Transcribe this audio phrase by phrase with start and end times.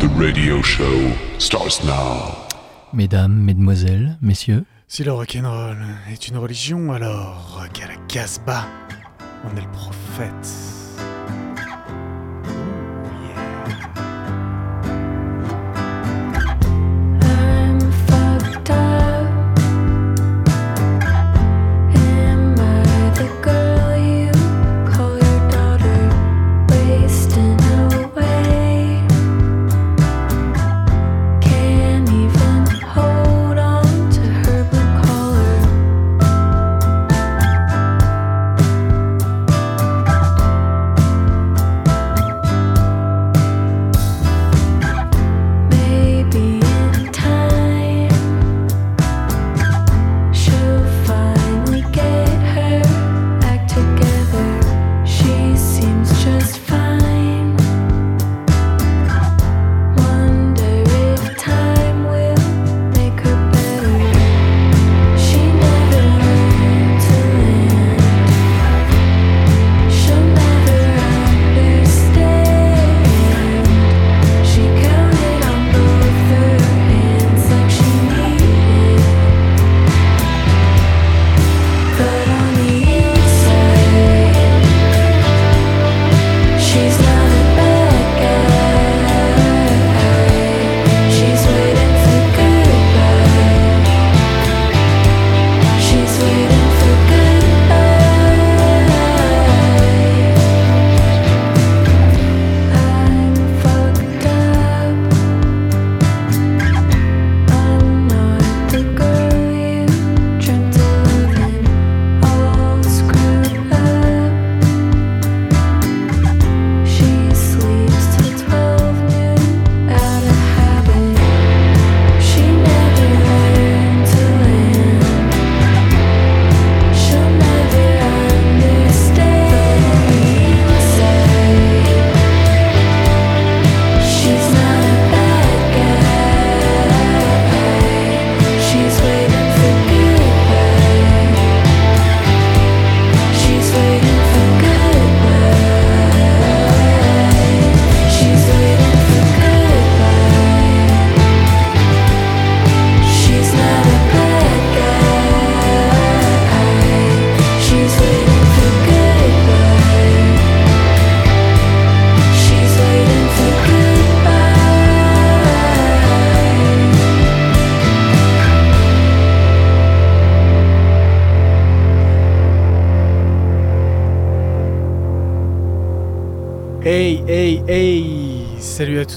[0.00, 2.48] The radio show starts now.
[2.94, 4.64] Mesdames, mesdemoiselles, messieurs.
[4.88, 5.76] Si le rock'n'roll
[6.10, 8.64] est une religion, alors rock à la Casbah,
[9.44, 10.69] on est le prophète.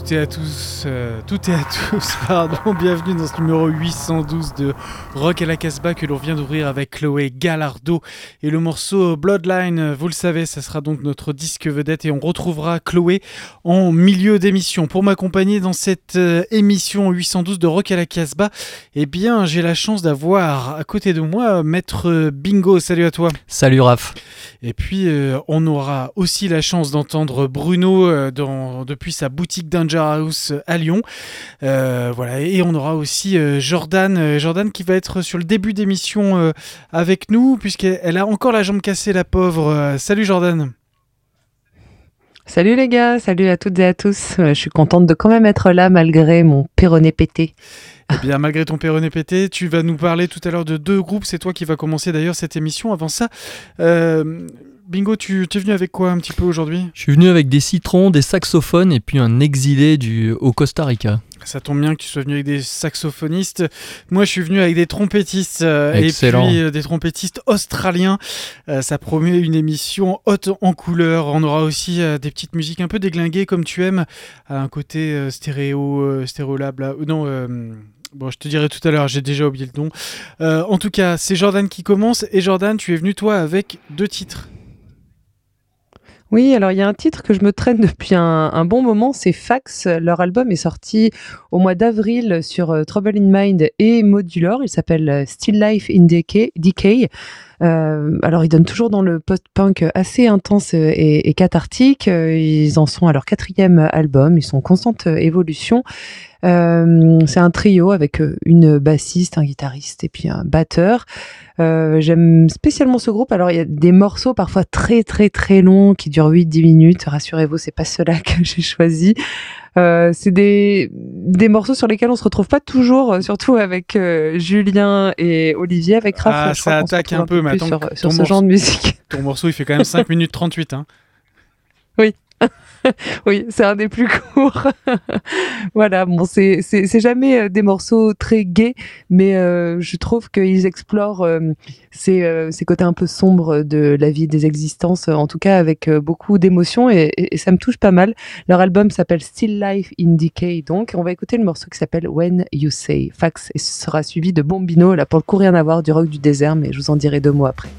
[0.03, 4.53] Toutes et à tous, euh, toutes et à tous, pardon, bienvenue dans ce numéro 812
[4.55, 4.73] de
[5.15, 7.99] Rock à la Casbah que l'on vient d'ouvrir avec Chloé Gallardo
[8.43, 12.19] et le morceau Bloodline, vous le savez, ça sera donc notre disque vedette et on
[12.21, 13.21] retrouvera Chloé
[13.65, 14.87] en milieu d'émission.
[14.87, 18.51] Pour m'accompagner dans cette euh, émission 812 de Rock à la Casbah,
[18.95, 23.27] eh bien j'ai la chance d'avoir à côté de moi Maître Bingo, salut à toi
[23.47, 24.13] Salut Raph.
[24.61, 29.67] et puis, euh, on aura aussi la chance d'entendre Bruno euh, dans- depuis sa boutique
[29.67, 31.01] Danger House à Lyon.
[31.63, 36.53] Euh, voilà, et on aura aussi Jordan, Jordan qui va être sur le début d'émission
[36.93, 39.67] avec nous, puisqu'elle elle a encore la jambe cassée, la pauvre.
[39.69, 40.71] Euh, salut Jordan.
[42.45, 44.37] Salut les gars, salut à toutes et à tous.
[44.37, 47.55] Euh, Je suis contente de quand même être là malgré mon péroné pété.
[48.13, 51.01] Eh bien, malgré ton péroné pété, tu vas nous parler tout à l'heure de deux
[51.01, 51.25] groupes.
[51.25, 52.93] C'est toi qui vas commencer d'ailleurs cette émission.
[52.93, 53.29] Avant ça,
[53.79, 54.47] euh,
[54.85, 56.88] Bingo, tu es venu avec quoi un petit peu aujourd'hui?
[56.94, 60.83] Je suis venu avec des citrons, des saxophones et puis un exilé du, au Costa
[60.83, 61.21] Rica.
[61.45, 63.63] Ça tombe bien que tu sois venu avec des saxophonistes.
[64.12, 68.18] Moi, je suis venu avec des trompettistes euh, et puis euh, des trompettistes australiens.
[68.68, 71.27] Euh, ça promet une émission haute en couleur.
[71.27, 74.06] On aura aussi euh, des petites musiques un peu déglinguées comme tu aimes,
[74.47, 76.24] à un côté stéréo,
[76.57, 76.71] là.
[76.80, 77.75] Euh, non.
[78.13, 79.89] Bon, je te dirai tout à l'heure, j'ai déjà oublié le nom.
[80.39, 82.25] En tout cas, c'est Jordan qui commence.
[82.31, 84.50] Et Jordan, tu es venu toi avec deux titres.
[86.33, 89.13] Oui, alors il y a un titre que je me traîne depuis un, bon moment,
[89.13, 89.85] c'est Fax.
[89.85, 91.12] Leur album est sorti
[91.51, 94.57] au mois d'avril sur euh, Trouble in Mind et Modular.
[94.63, 96.07] Il s'appelle euh, Still Life in.
[96.07, 97.09] Decay.
[97.61, 102.07] Euh, alors ils donnent toujours dans le post-punk assez intense et, cathartique.
[102.07, 104.38] Euh, Ils en sont à leur quatrième album.
[104.38, 105.83] Ils sont en constante évolution.
[106.44, 111.05] Euh, c'est un trio avec euh, une bassiste, un guitariste et puis un batteur.
[111.59, 113.31] Euh, J'aime spécialement ce groupe.
[113.31, 117.03] Alors il y a des morceaux parfois très très très longs qui durent 8-10 minutes.
[117.06, 119.15] Rassurez-vous, c'est pas ceux-là que j'ai choisi.
[119.77, 123.95] Euh, c'est des, des morceaux sur lesquels on se retrouve pas toujours, euh, surtout avec
[123.95, 126.33] euh, Julien et Olivier, avec Raph.
[126.35, 128.99] Ah, ça attaque un peu, attends, sur, ton sur ce morceau- genre de musique.
[129.09, 130.73] Ton morceau, il fait quand même 5 minutes 38.
[130.73, 130.85] Hein.
[133.25, 134.68] Oui, c'est un des plus courts.
[135.74, 136.62] voilà, bon, c'est
[137.00, 138.75] jamais euh, des morceaux très gays,
[139.09, 141.39] mais euh, je trouve qu'ils explorent euh,
[141.91, 145.57] ces, euh, ces côtés un peu sombres de la vie, des existences, en tout cas
[145.57, 148.13] avec euh, beaucoup d'émotions, et, et- et ça me touche pas mal.
[148.47, 152.07] Leur album s'appelle Still Life in Decay, donc on va écouter le morceau qui s'appelle
[152.07, 155.56] When You Say Fax, et ce sera suivi de Bombino, là pour le coup rien
[155.56, 157.69] à voir, du rock du désert, mais je vous en dirai deux mots après.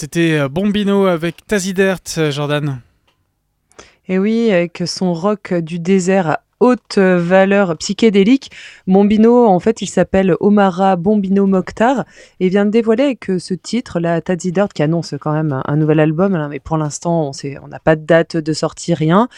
[0.00, 2.80] C'était euh, Bombino avec Tazidert, euh, Jordan.
[4.08, 8.50] Et oui, avec son rock du désert haute valeur psychédélique,
[8.86, 12.04] Bombino, en fait, il s'appelle Omara Bombino Mokhtar
[12.38, 15.76] et vient de dévoiler avec ce titre, la Tadzi Dirt, qui annonce quand même un,
[15.76, 17.30] nouvel album, hein, mais pour l'instant,
[17.62, 19.28] on n'a pas de date de sortie, rien.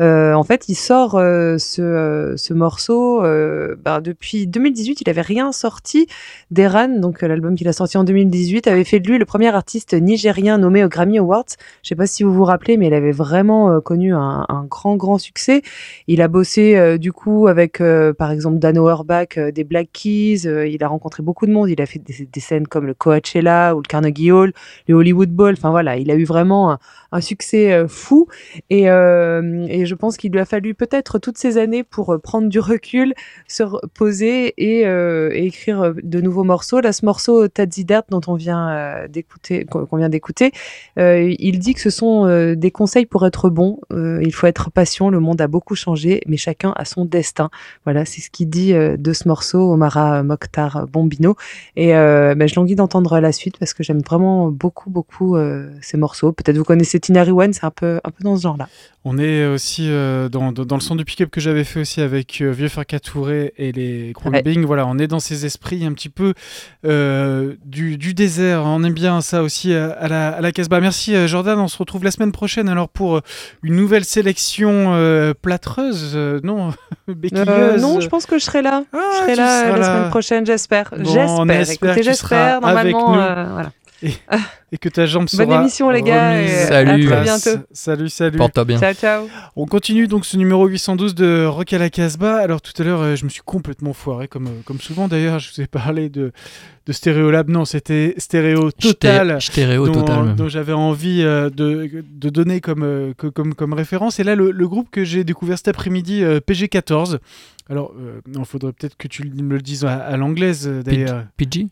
[0.00, 5.00] Euh, en fait, il sort euh, ce, euh, ce morceau euh, ben, depuis 2018.
[5.00, 6.06] Il avait rien sorti.
[6.50, 9.54] Deran, donc euh, l'album qu'il a sorti en 2018, avait fait de lui le premier
[9.54, 11.44] artiste nigérien nommé aux Grammy Awards.
[11.82, 14.96] Je sais pas si vous vous rappelez, mais il avait vraiment euh, connu un grand,
[14.96, 15.62] grand succès.
[16.06, 19.88] Il a bossé euh, du coup avec, euh, par exemple, Dan Auerbach euh, des Black
[19.92, 20.42] Keys.
[20.44, 21.68] Il a rencontré beaucoup de monde.
[21.68, 24.52] Il a fait des, scènes comme le Coachella ou le Carnegie Hall,
[24.88, 25.54] le Hollywood Bowl.
[25.56, 26.78] Enfin voilà, il a eu vraiment
[27.12, 28.26] un succès euh, fou.
[28.70, 32.18] Et, euh, et je pense qu'il lui a fallu peut-être toutes ces années pour euh,
[32.18, 33.14] prendre du recul,
[33.46, 34.82] se reposer et,
[35.44, 36.80] écrire de nouveaux morceaux.
[36.80, 40.52] Là, ce morceau Tadzi Dirt dont on vient d'écouter, qu'on vient d'écouter,
[40.96, 43.80] il dit que ce sont des conseils pour être bon.
[43.90, 45.10] Il faut être patient.
[45.10, 47.50] Le monde a beaucoup changé, mais chacun a son destin.
[47.84, 51.36] Voilà, c'est ce qu'il dit de ce morceau, Omara Mokhtar Bombino.
[51.76, 55.36] Et euh, ben, je languis d'entendre la suite parce que j'aime vraiment beaucoup, beaucoup
[55.80, 56.32] ces morceaux.
[56.32, 58.68] Peut-être vous connaissez Tina Rewan, c'est un peu, un peu dans ce genre-là.
[59.04, 62.40] On est aussi euh, dans, dans, le son du pick-up que j'avais fait aussi avec
[62.40, 64.64] euh, Vieux Farka Touré et les Crawling.
[64.64, 66.34] Voilà, on est dans ces esprits un petit peu
[66.86, 68.62] euh, du, du désert.
[68.64, 70.80] On aime bien ça aussi à la, à la Casbah.
[70.80, 73.20] Merci Jordan, on se retrouve la semaine prochaine alors pour
[73.64, 76.72] une nouvelle sélection plâtreuse, non,
[77.08, 77.82] béquilleuse.
[77.82, 78.84] Non, je pense que je serai là.
[78.92, 79.84] Ah, je serai là la là.
[79.84, 80.94] semaine prochaine, j'espère.
[80.96, 81.60] Bon, j'espère.
[81.60, 82.64] espère Écoutez, j'espère.
[82.64, 83.52] avec Normalement, nous.
[83.52, 83.72] voilà.
[84.72, 87.06] Et que ta jambe sera Bonne émission, les gars, et Salut.
[87.12, 87.64] à très bientôt.
[87.72, 88.38] Salut, salut.
[88.38, 88.78] Porte-toi bien.
[88.78, 89.28] Ciao, ciao.
[89.54, 92.36] On continue donc ce numéro 812 de Rock à la Casbah.
[92.36, 95.38] Alors tout à l'heure, euh, je me suis complètement foiré, comme, euh, comme souvent d'ailleurs.
[95.38, 96.32] Je vous ai parlé de,
[96.86, 97.48] de Stéréolab.
[97.50, 99.40] Non, c'était Stéréo Total.
[99.42, 100.34] Stéréo dont, total.
[100.36, 104.18] dont j'avais envie euh, de, de donner comme, comme, comme référence.
[104.20, 107.18] Et là, le, le groupe que j'ai découvert cet après-midi, euh, PG14.
[107.70, 111.24] Alors, euh, il faudrait peut-être que tu me le dises à, à l'anglaise d'ailleurs.
[111.36, 111.66] PG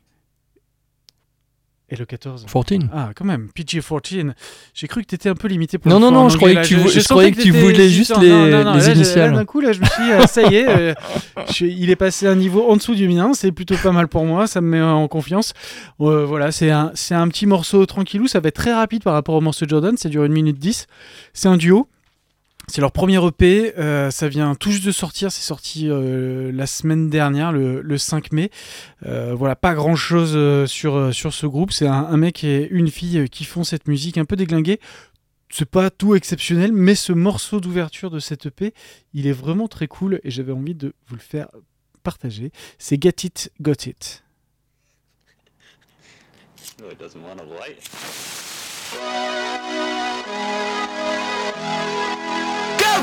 [1.93, 2.89] Et le 14 14.
[2.95, 4.33] Ah, quand même, PG-14.
[4.75, 6.67] J'ai cru que tu étais un peu limité pour Non, non, non, je croyais que
[6.67, 8.75] tu vou- je sentais croyais que tu t'étais voulais juste en- les- non, non, non,
[8.75, 9.33] les là, initiales.
[9.35, 10.95] D'un coup, là, je me suis dit, ah, ça y est, euh,
[11.53, 13.33] je- il est passé un niveau en dessous du mien.
[13.35, 14.47] C'est plutôt pas mal pour moi.
[14.47, 15.53] Ça me met en confiance.
[16.01, 18.29] Euh, voilà, c'est un, c'est un petit morceau tranquillou.
[18.29, 19.97] Ça va être très rapide par rapport au morceau de Jordan.
[19.97, 20.87] Ça dure une minute 10.
[21.33, 21.89] C'est un duo.
[22.71, 26.69] C'est leur premier EP, euh, ça vient tout juste de sortir, c'est sorti euh, la
[26.69, 28.53] semaine dernière, le, le 5 mai.
[29.07, 30.39] Euh, voilà, pas grand chose
[30.71, 34.37] sur, ce groupe, c'est un, mec et une fille qui font cette musique un peu
[34.37, 34.79] déglinguée.
[35.49, 38.73] C'est pas tout exceptionnel, mais ce morceau d'ouverture de cette EP,
[39.15, 41.49] il est vraiment très cool et j'avais envie de vous le faire
[42.05, 42.53] partager.
[42.79, 44.23] C'est Get It, Got it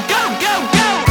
[0.08, 1.07] go, go, go!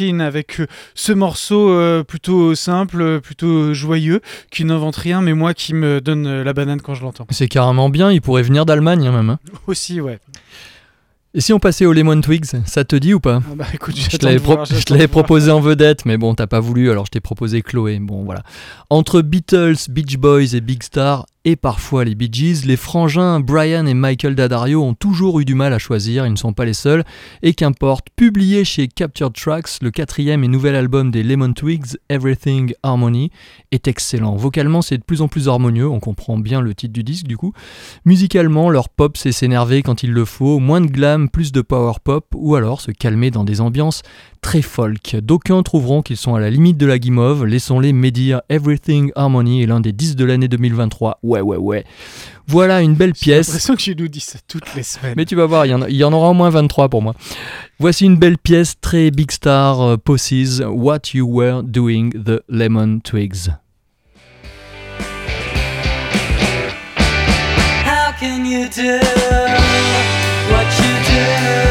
[0.00, 5.54] PG-14 avec euh, ce morceau euh, plutôt simple, plutôt joyeux, qui n'invente rien, mais moi
[5.54, 7.26] qui me donne euh, la banane quand je l'entends.
[7.30, 9.30] C'est carrément bien, il pourrait venir d'Allemagne hein, même.
[9.30, 9.38] hein.
[9.66, 10.18] Aussi, ouais.
[11.32, 13.40] Et si on passait au Lemon Twigs, ça te dit ou pas?
[13.48, 14.56] Ah bah écoute, Je te l'avais pro-
[15.08, 18.00] proposé en vedette, mais bon, t'as pas voulu, alors je t'ai proposé Chloé.
[18.00, 18.42] Bon, voilà.
[18.90, 23.86] Entre Beatles, Beach Boys et Big Star, et parfois les Bee Gees, les frangins Brian
[23.86, 26.74] et Michael Daddario ont toujours eu du mal à choisir, ils ne sont pas les
[26.74, 27.02] seuls.
[27.42, 32.74] Et qu'importe, publié chez Captured Tracks, le quatrième et nouvel album des Lemon Twigs, Everything
[32.82, 33.30] Harmony,
[33.70, 34.36] est excellent.
[34.36, 37.36] Vocalement, c'est de plus en plus harmonieux, on comprend bien le titre du disque du
[37.36, 37.52] coup.
[38.04, 41.94] Musicalement, leur pop c'est s'énerver quand il le faut, moins de glam, plus de power
[42.04, 44.02] pop, ou alors se calmer dans des ambiances
[44.40, 45.16] très folk.
[45.16, 49.66] D'aucuns trouveront qu'ils sont à la limite de la guimauve, laissons-les médire Everything Harmony est
[49.66, 51.18] l'un des 10 de l'année 2023.
[51.30, 51.84] Ouais, ouais, ouais.
[52.48, 53.46] Voilà une belle J'ai pièce.
[53.48, 55.14] l'impression que tu nous dis ça toutes les semaines.
[55.16, 56.88] Mais tu vas voir, il y, en a- il y en aura au moins 23
[56.88, 57.14] pour moi.
[57.78, 62.98] Voici une belle pièce très Big Star euh, Posses, What You Were Doing, The Lemon
[63.04, 63.50] Twigs.
[67.86, 68.98] How can you do
[70.50, 71.69] what you do?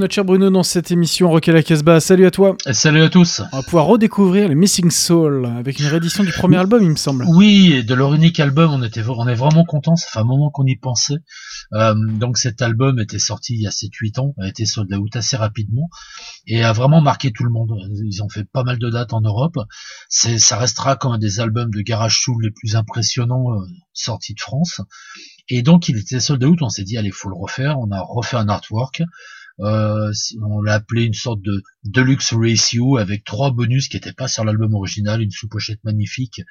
[0.00, 2.00] Notre cher Bruno dans cette émission Rock à la Casbah.
[2.00, 2.56] Salut à toi.
[2.66, 3.42] Et Salut à tous.
[3.52, 6.96] On va pouvoir redécouvrir les Missing Soul avec une réédition du premier album, il me
[6.96, 7.26] semble.
[7.28, 9.96] Oui, et de leur unique album, on était, on est vraiment content.
[9.96, 11.18] Ça fait un moment qu'on y pensait.
[11.74, 15.14] Euh, donc cet album était sorti il y a 7-8 ans, a été sold out
[15.14, 15.90] assez rapidement
[16.46, 17.70] et a vraiment marqué tout le monde.
[18.02, 19.58] Ils ont fait pas mal de dates en Europe.
[20.08, 24.32] C'est, ça restera comme un des albums de garage soul les plus impressionnants euh, sortis
[24.32, 24.80] de France.
[25.50, 26.62] Et donc il était sold out.
[26.62, 27.78] On s'est dit allez, faut le refaire.
[27.78, 29.02] On a refait un artwork.
[29.62, 34.28] Euh, on l'a appelé une sorte de deluxe ratio avec trois bonus qui n'étaient pas
[34.28, 36.42] sur l'album original, une sous-pochette magnifique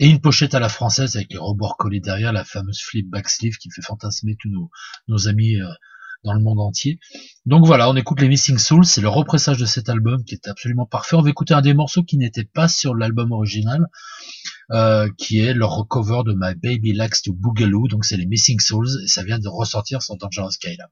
[0.00, 3.28] et une pochette à la française avec les rebords collés derrière, la fameuse flip back
[3.28, 4.50] sleeve qui fait fantasmer tous
[5.08, 5.66] nos, amis euh,
[6.24, 6.98] dans le monde entier.
[7.46, 10.48] Donc voilà, on écoute les Missing Souls, c'est le repressage de cet album qui est
[10.48, 11.16] absolument parfait.
[11.16, 13.86] On va écouter un des morceaux qui n'était pas sur l'album original,
[14.70, 18.60] euh, qui est leur recover de My Baby Likes to Boogaloo, donc c'est les Missing
[18.60, 20.90] Souls, et ça vient de ressortir sur Dangerous Skylab.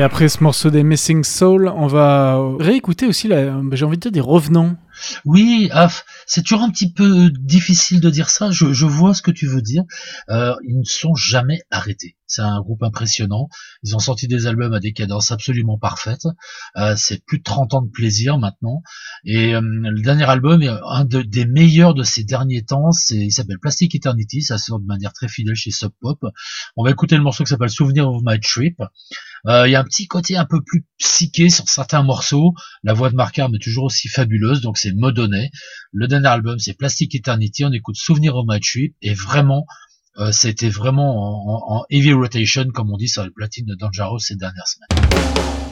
[0.00, 4.10] Et après ce morceau des Missing Soul, on va réécouter aussi, j'ai envie de dire,
[4.10, 4.74] des revenants.
[5.26, 5.70] Oui,
[6.24, 8.50] c'est toujours un petit peu difficile de dire ça.
[8.50, 9.82] Je, je vois ce que tu veux dire.
[10.30, 12.16] Euh, ils ne sont jamais arrêtés.
[12.30, 13.48] C'est un groupe impressionnant.
[13.82, 16.26] Ils ont sorti des albums à des cadences absolument parfaites.
[16.76, 18.82] Euh, c'est plus de 30 ans de plaisir maintenant.
[19.24, 22.92] Et euh, le dernier album est un de- des meilleurs de ces derniers temps.
[22.92, 24.42] C'est, il s'appelle Plastic Eternity.
[24.42, 26.18] Ça sort de manière très fidèle chez Sub Pop.
[26.76, 28.80] On va écouter le morceau qui s'appelle Souvenir of My Trip.
[29.46, 32.52] Euh, Il y a un petit côté un peu plus psyché sur certains morceaux.
[32.82, 35.50] La voix de Mark Arm est toujours aussi fabuleuse, donc c'est Modonnet.
[35.92, 37.64] Le dernier album, c'est Plastic Eternity.
[37.64, 39.64] On écoute Souvenir of My Trip et vraiment,
[40.18, 44.36] euh, c'était vraiment en, heavy rotation, comme on dit sur le platine de Dangerous ces
[44.36, 45.69] dernières semaines.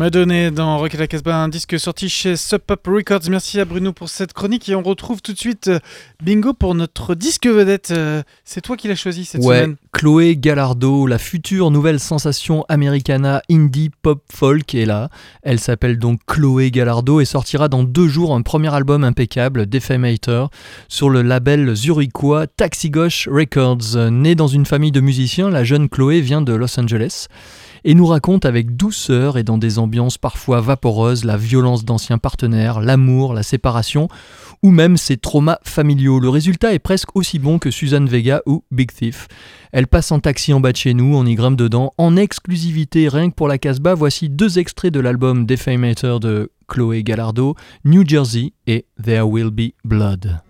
[0.00, 3.28] Madonna dans Rock et la Casbah, un disque sorti chez Sub Pop Records.
[3.28, 5.78] Merci à Bruno pour cette chronique et on retrouve tout de suite euh,
[6.24, 7.90] Bingo pour notre disque vedette.
[7.90, 9.76] Euh, C'est toi qui l'as choisi cette Ouais, semaine.
[9.92, 15.10] Chloé Gallardo, la future nouvelle sensation americana indie pop folk est là.
[15.42, 20.48] Elle s'appelle donc Chloé Gallardo et sortira dans deux jours un premier album impeccable, Defamator,
[20.88, 24.10] sur le label zurichois Taxi Gauche Records.
[24.10, 27.26] Née dans une famille de musiciens, la jeune Chloé vient de Los Angeles
[27.84, 32.80] et nous raconte avec douceur et dans des ambiances parfois vaporeuses la violence d'anciens partenaires,
[32.80, 34.08] l'amour, la séparation
[34.62, 36.20] ou même ses traumas familiaux.
[36.20, 39.28] Le résultat est presque aussi bon que Suzanne Vega ou Big Thief.
[39.72, 43.08] Elle passe en taxi en bas de chez nous, on y grimpe dedans, en exclusivité
[43.08, 43.94] rien que pour la Casbah.
[43.94, 49.72] Voici deux extraits de l'album Defamator de Chloé Gallardo, New Jersey et There Will Be
[49.84, 50.40] Blood.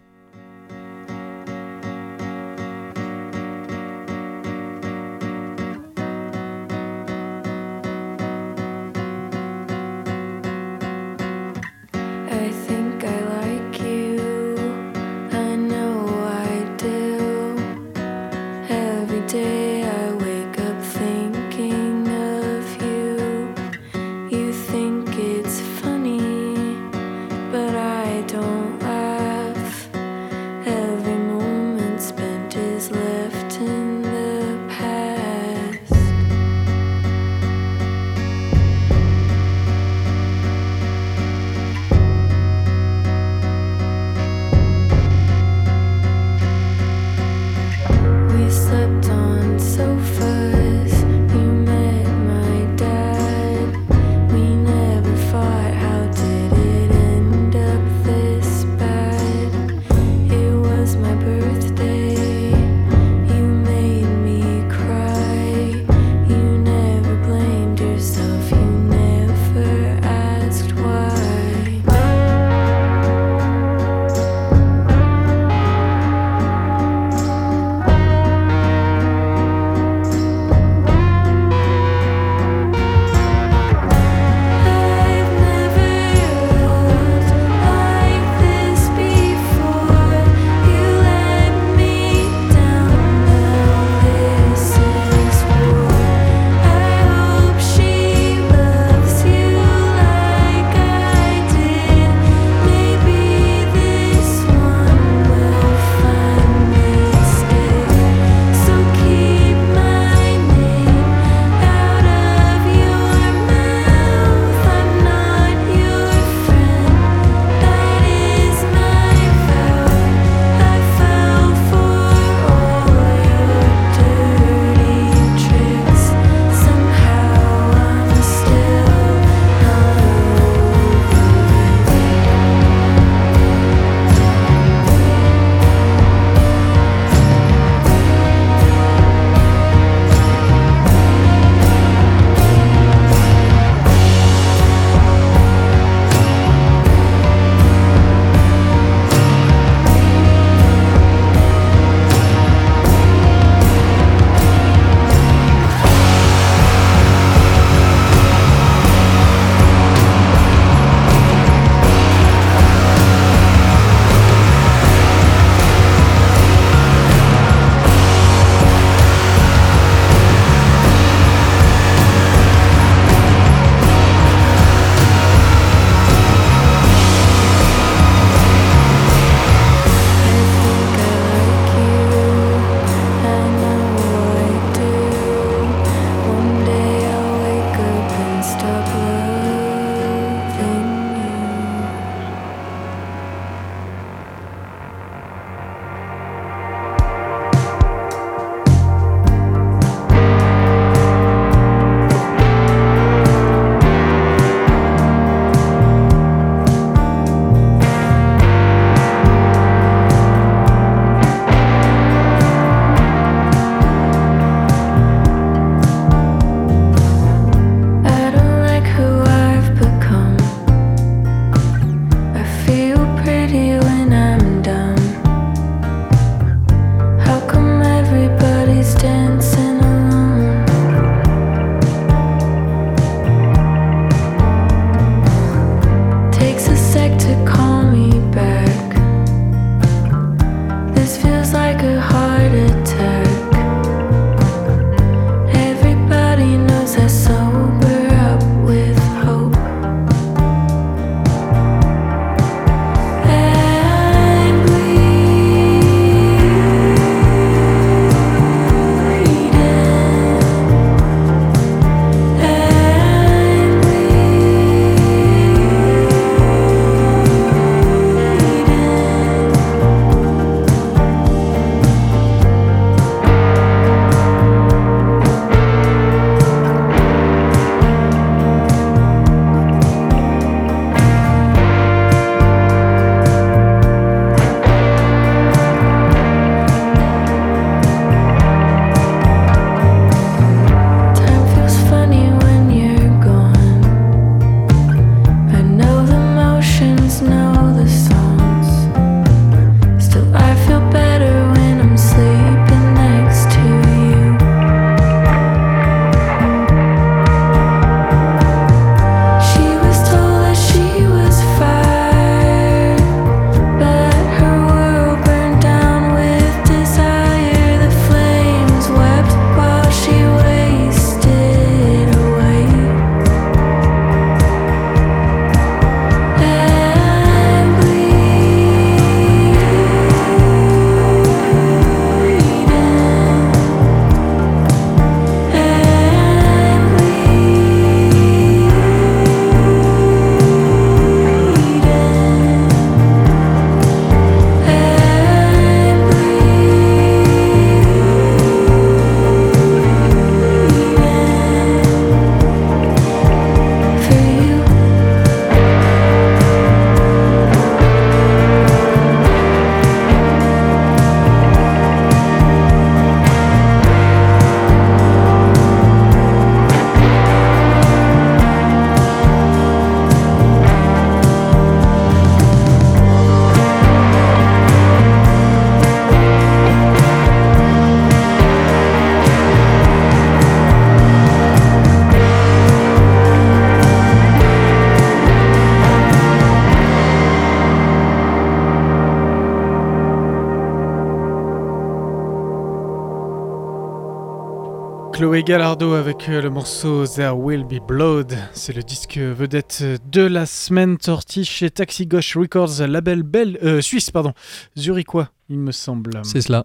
[395.21, 398.39] Chloé Gallardo avec euh, le morceau There Will Be Blood.
[398.55, 403.83] C'est le disque vedette de la semaine sorti chez Taxi Gauche Records, label bel, euh,
[403.83, 404.33] suisse, pardon,
[404.79, 406.23] zurichois, il me semble.
[406.23, 406.65] C'est cela.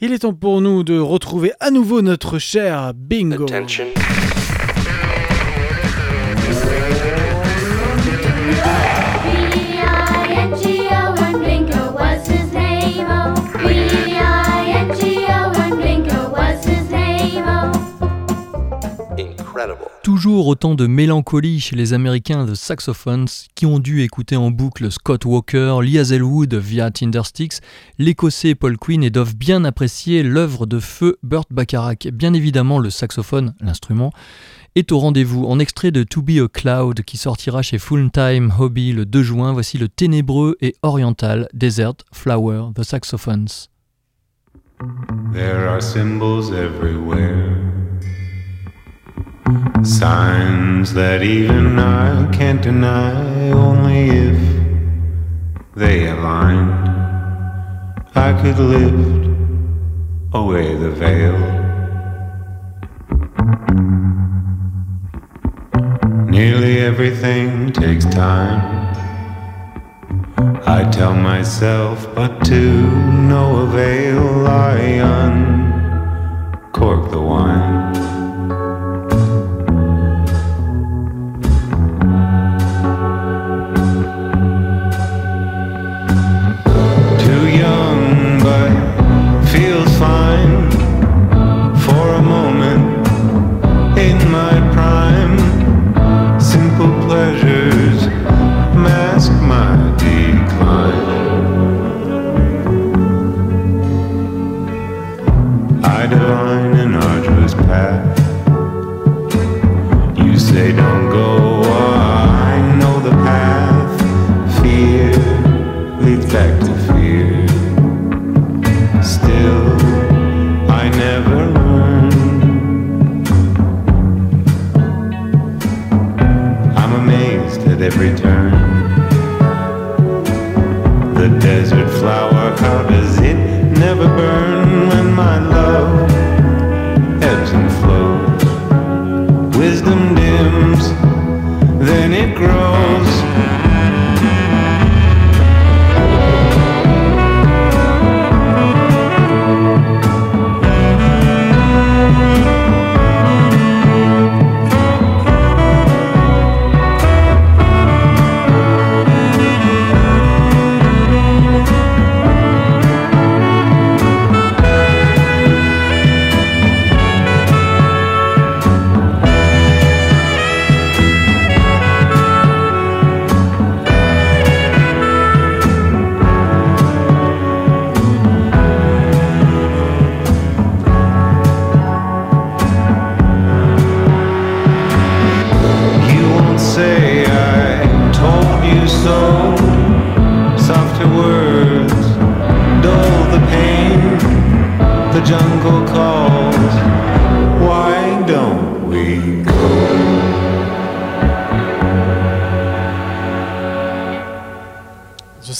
[0.00, 3.44] Il est temps pour nous de retrouver à nouveau notre cher Bingo.
[3.44, 3.86] Attention.
[20.02, 24.90] Toujours autant de mélancolie chez les Américains de Saxophones qui ont dû écouter en boucle
[24.90, 27.60] Scott Walker, Lee Hazelwood via Tindersticks,
[27.98, 32.08] l'Écossais Paul Quinn et doivent bien apprécier l'œuvre de feu Burt Bacharach.
[32.12, 34.12] Bien évidemment, le saxophone, l'instrument,
[34.74, 35.44] est au rendez-vous.
[35.44, 39.22] En extrait de To Be a Cloud qui sortira chez Full Time Hobby le 2
[39.22, 43.68] juin, voici le ténébreux et oriental Desert Flower The Saxophones.
[45.32, 47.56] There are symbols everywhere,
[50.02, 53.50] signs that even I can't deny.
[53.52, 54.40] Only if
[55.76, 56.88] they aligned,
[58.16, 59.28] I could lift
[60.34, 61.38] away the veil.
[66.36, 68.60] Nearly everything takes time.
[70.78, 72.62] I tell myself, but to
[73.34, 74.78] no avail, I
[76.72, 78.11] uncork the wine.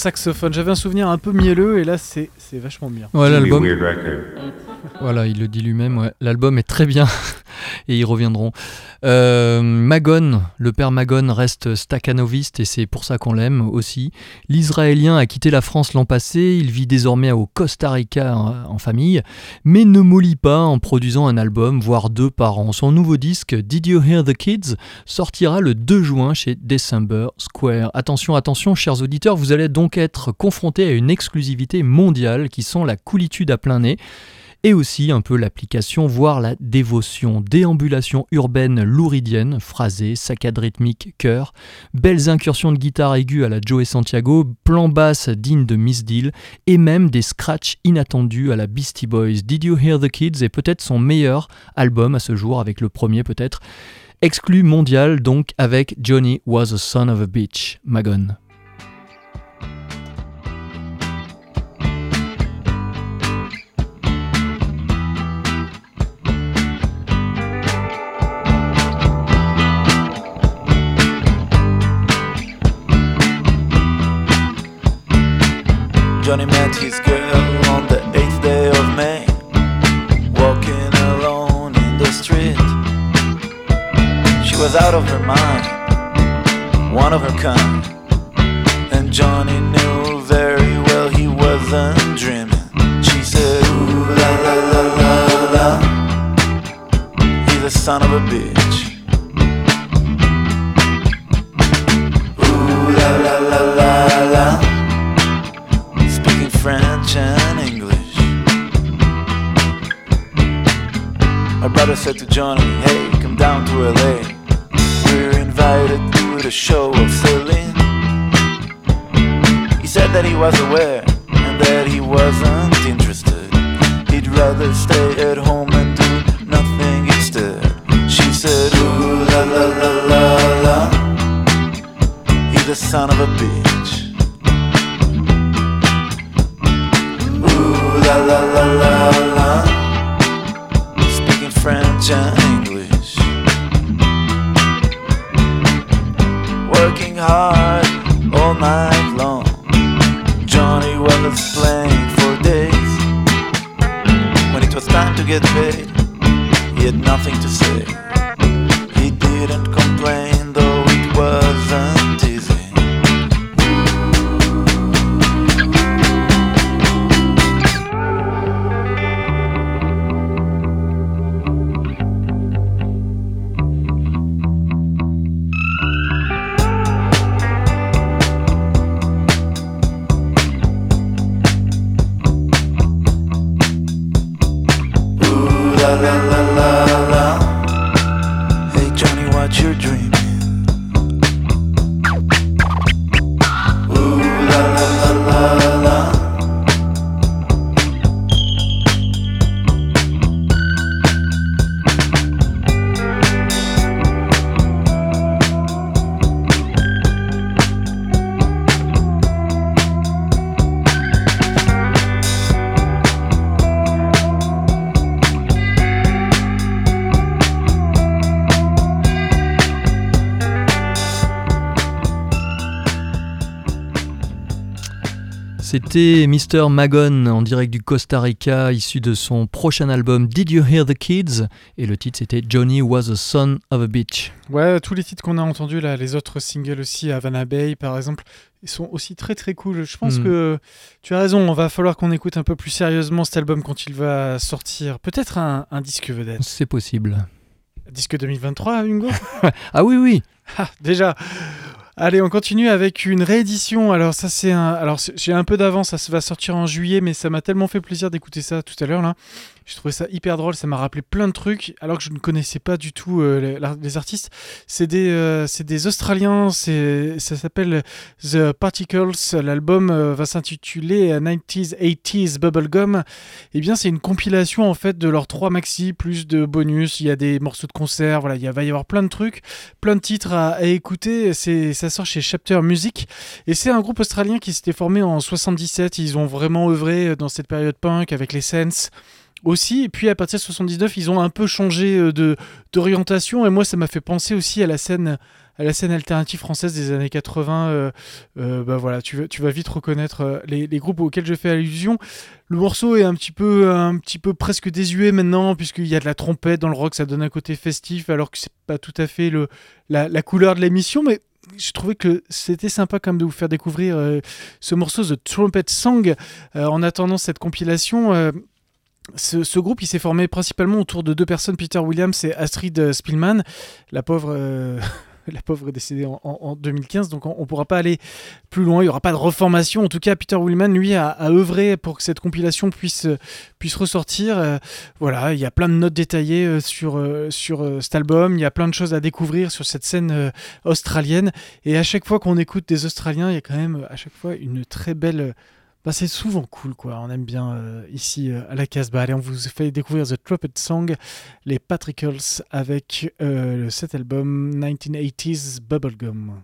[0.03, 3.09] Saxophone, j'avais un souvenir un peu mielleux et là c'est c'est vachement bien.
[3.14, 3.64] Ouais, l'album.
[5.00, 6.12] Voilà, il le dit lui-même, ouais.
[6.20, 7.07] l'album est très bien
[7.88, 8.52] et ils reviendront.
[9.04, 14.10] Euh, Magon, le père Magon reste staccanoviste et c'est pour ça qu'on l'aime aussi.
[14.48, 18.78] L'Israélien a quitté la France l'an passé, il vit désormais au Costa Rica en, en
[18.78, 19.22] famille,
[19.64, 22.72] mais ne mollit pas en produisant un album, voire deux par an.
[22.72, 24.76] Son nouveau disque, Did You Hear the Kids,
[25.06, 27.90] sortira le 2 juin chez December Square.
[27.94, 32.84] Attention, attention, chers auditeurs, vous allez donc être confrontés à une exclusivité mondiale qui sent
[32.86, 33.96] la coolitude à plein nez
[34.64, 37.40] et aussi un peu l'application, voire la dévotion.
[37.40, 41.52] Déambulation urbaine louridienne, phrasée, saccade rythmique, chœur,
[41.94, 46.32] belles incursions de guitare aiguë à la Joey Santiago, plan basse digne de Miss Deal,
[46.66, 49.42] et même des scratchs inattendus à la Beastie Boys.
[49.44, 52.88] Did You Hear the Kids est peut-être son meilleur album à ce jour, avec le
[52.88, 53.60] premier peut-être.
[54.20, 58.36] Exclu mondial donc avec Johnny Was a Son of a Bitch, Magon.
[76.32, 77.01] Johnny met his
[225.93, 226.70] C'était Mr.
[226.70, 230.95] Magon en direct du Costa Rica, issu de son prochain album Did You Hear the
[230.95, 231.49] Kids?
[231.76, 234.32] Et le titre c'était Johnny Was a Son of a Bitch.
[234.49, 237.99] Ouais, tous les titres qu'on a entendus là, les autres singles aussi, Havana Bay par
[237.99, 238.24] exemple,
[238.62, 239.84] ils sont aussi très très cool.
[239.84, 240.24] Je pense Mm.
[240.24, 240.59] que
[241.03, 243.84] tu as raison, on va falloir qu'on écoute un peu plus sérieusement cet album quand
[243.84, 244.99] il va sortir.
[244.99, 246.43] Peut-être un, un disque vedette.
[246.43, 247.26] C'est possible.
[247.90, 249.09] Disque 2023, Hugo?
[249.74, 250.22] Ah oui, oui
[250.57, 251.14] Ah, déjà.
[251.99, 253.93] Allez, on continue avec une réédition.
[253.93, 257.12] Alors ça c'est un alors j'ai un peu d'avance, ça va sortir en juillet mais
[257.12, 259.14] ça m'a tellement fait plaisir d'écouter ça tout à l'heure là.
[259.66, 262.18] J'ai trouvé ça hyper drôle, ça m'a rappelé plein de trucs alors que je ne
[262.18, 264.30] connaissais pas du tout euh, les, artistes.
[264.66, 267.82] C'est des euh, des Australiens, ça s'appelle
[268.22, 273.04] The Particles, l'album euh, va s'intituler euh, 90s 80s Bubblegum.
[273.54, 277.06] Eh bien, c'est une compilation en fait de leurs trois maxi plus de bonus, il
[277.06, 279.42] y a des morceaux de concert, voilà, il va y avoir plein de trucs
[279.80, 281.32] plein de titres à, à écouter.
[281.34, 283.08] Ça sort chez Chapter Music.
[283.46, 285.98] Et c'est un groupe australien qui s'était formé en 77.
[285.98, 288.90] Ils ont vraiment œuvré dans cette période punk avec les Sense
[289.45, 289.84] aussi.
[289.84, 292.36] Et puis à partir de 79, ils ont un peu changé euh, de,
[292.72, 293.47] d'orientation.
[293.47, 295.18] Et moi, ça m'a fait penser aussi à la scène
[295.59, 297.90] à la scène alternative française des années 80, euh,
[298.38, 301.99] euh, bah voilà, tu tu vas vite reconnaître euh, les, groupes auxquels je fais allusion.
[302.49, 306.01] Le morceau est un petit peu, un petit peu presque désuet maintenant, puisqu'il y a
[306.01, 308.78] de la trompette dans le rock, ça donne un côté festif, alors que c'est pas
[308.78, 309.49] tout à fait le,
[309.88, 311.20] la, couleur de l'émission, mais
[311.59, 313.97] je trouvais que c'était sympa quand même de vous faire découvrir
[314.61, 316.14] ce morceau The Trumpet Song
[316.55, 318.32] en attendant cette compilation.
[319.16, 322.92] Ce, groupe, il s'est formé principalement autour de deux personnes, Peter Williams et Astrid euh,
[322.92, 323.42] Spillman.
[323.90, 324.80] La pauvre, euh,
[325.26, 327.98] la pauvre est décédée en, en- en 2015, donc on ne pourra pas aller
[328.48, 328.80] plus loin.
[328.80, 329.84] Il n'y aura pas de reformation.
[329.84, 333.09] En tout cas, Peter Willman, lui, a, a œuvré pour que cette compilation puisse,
[333.59, 334.38] puisse ressortir.
[334.38, 334.59] Euh,
[335.00, 338.38] voilà, il y a plein de notes détaillées sur, sur cet album.
[338.38, 340.30] Il y a plein de choses à découvrir sur cette scène
[340.64, 341.32] australienne.
[341.64, 344.14] Et à chaque fois qu'on écoute des Australiens, il y a quand même à chaque
[344.14, 345.34] fois une très belle.
[345.82, 347.00] Euh, bah, c'est souvent cool, quoi.
[347.00, 349.02] On aime bien euh, ici euh, à la Casbah.
[349.02, 350.94] Allez, on vous fait découvrir The Trumpet Song,
[351.44, 356.40] les Patricles, avec euh, cet album 1980s Bubblegum.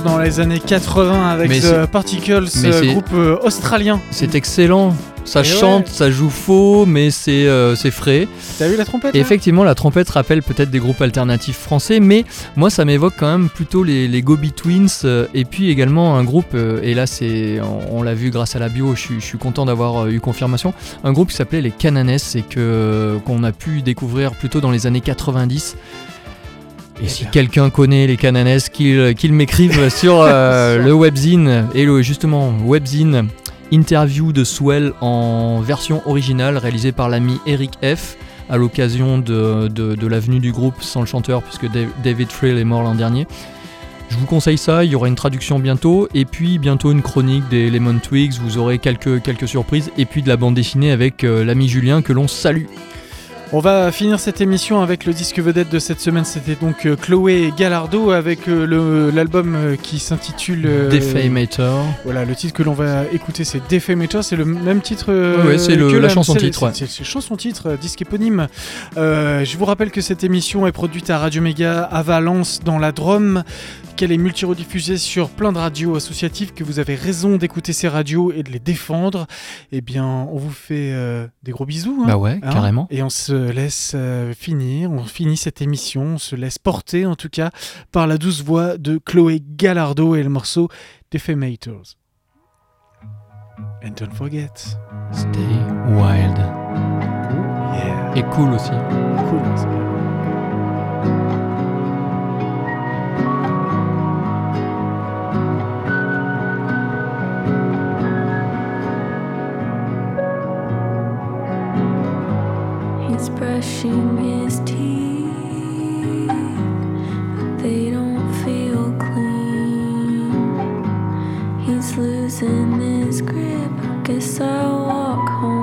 [0.00, 2.44] Dans les années 80 avec Mais The Particles,
[2.92, 4.00] groupe euh, australien.
[4.10, 4.94] C'est excellent.
[5.24, 5.92] Ça Et chante, ouais.
[5.92, 8.26] ça joue faux, mais c'est euh, c'est frais.
[8.58, 12.24] T'as vu la trompette Et effectivement, la trompette rappelle peut-être des groupes alternatifs français, mais
[12.56, 16.24] moi ça m'évoque quand même plutôt les, les Gobi Twins euh, et puis également un
[16.24, 19.20] groupe, euh, et là c'est on, on l'a vu grâce à la bio, je, suis-
[19.20, 20.74] je suis content d'avoir euh, eu confirmation,
[21.04, 24.88] un groupe qui s'appelait les Cananes et que qu'on a pu découvrir plutôt dans les
[24.88, 25.76] années 90.
[27.02, 31.84] Et Eh si quelqu'un connaît les Cananes, qu'il m'écrive sur euh, Sur- le webzine et
[31.84, 33.28] le justement webzine
[33.72, 38.16] interview de Swell en version originale réalisée par l'ami Eric F
[38.50, 42.30] à l'occasion de, de, de la venue du groupe sans le chanteur puisque Dave- David
[42.30, 43.26] Frill est mort l'an dernier.
[44.10, 47.48] Je vous conseille ça, il y aura une traduction bientôt et puis bientôt une chronique
[47.48, 51.24] des Lemon Twigs, vous aurez quelques, quelques surprises et puis de la bande dessinée avec
[51.24, 52.66] euh, l'ami Julien que l'on salue.
[53.54, 56.24] On va finir cette émission avec le disque vedette de cette semaine.
[56.24, 61.84] C'était donc euh, Chloé Gallardo avec euh, le- l'album euh, qui s'intitule euh, Defamator.
[62.04, 65.12] Voilà, le titre que l'on va écouter c'est Defamator, c'est le même titre.
[65.12, 68.48] euh, c'est que la chanson titre, c'est- chanson titre, euh, disque éponyme.
[68.96, 72.78] Euh, je vous rappelle que cette émission est produite à Radio Méga à Valence dans
[72.78, 73.42] la Drôme,
[73.96, 78.32] qu'elle est multi-rediffusée sur plein de radios associatives, que vous avez raison d'écouter ces radios
[78.32, 79.26] et de les défendre.
[79.70, 82.00] Eh bien, on vous fait euh, des gros bisous.
[82.02, 82.06] hein.
[82.08, 82.86] Bah ouais, Hein carrément.
[82.90, 87.14] Et on se laisse euh, finir, on finit cette émission, on se laisse porter en
[87.16, 87.50] tout cas
[87.90, 90.68] par la douce voix de Chloé Gallardo et le morceau
[91.10, 91.96] Defamators.
[93.84, 94.48] And don't forget.
[95.12, 95.38] Stay
[95.88, 96.38] wild.
[97.74, 98.12] Yeah.
[98.16, 98.70] Et cool aussi.
[98.70, 99.42] Cool.
[99.56, 99.66] c'est
[113.22, 120.82] He's brushing his teeth, but they don't feel clean.
[121.60, 123.70] He's losing his grip.
[124.02, 125.61] Guess I'll walk home.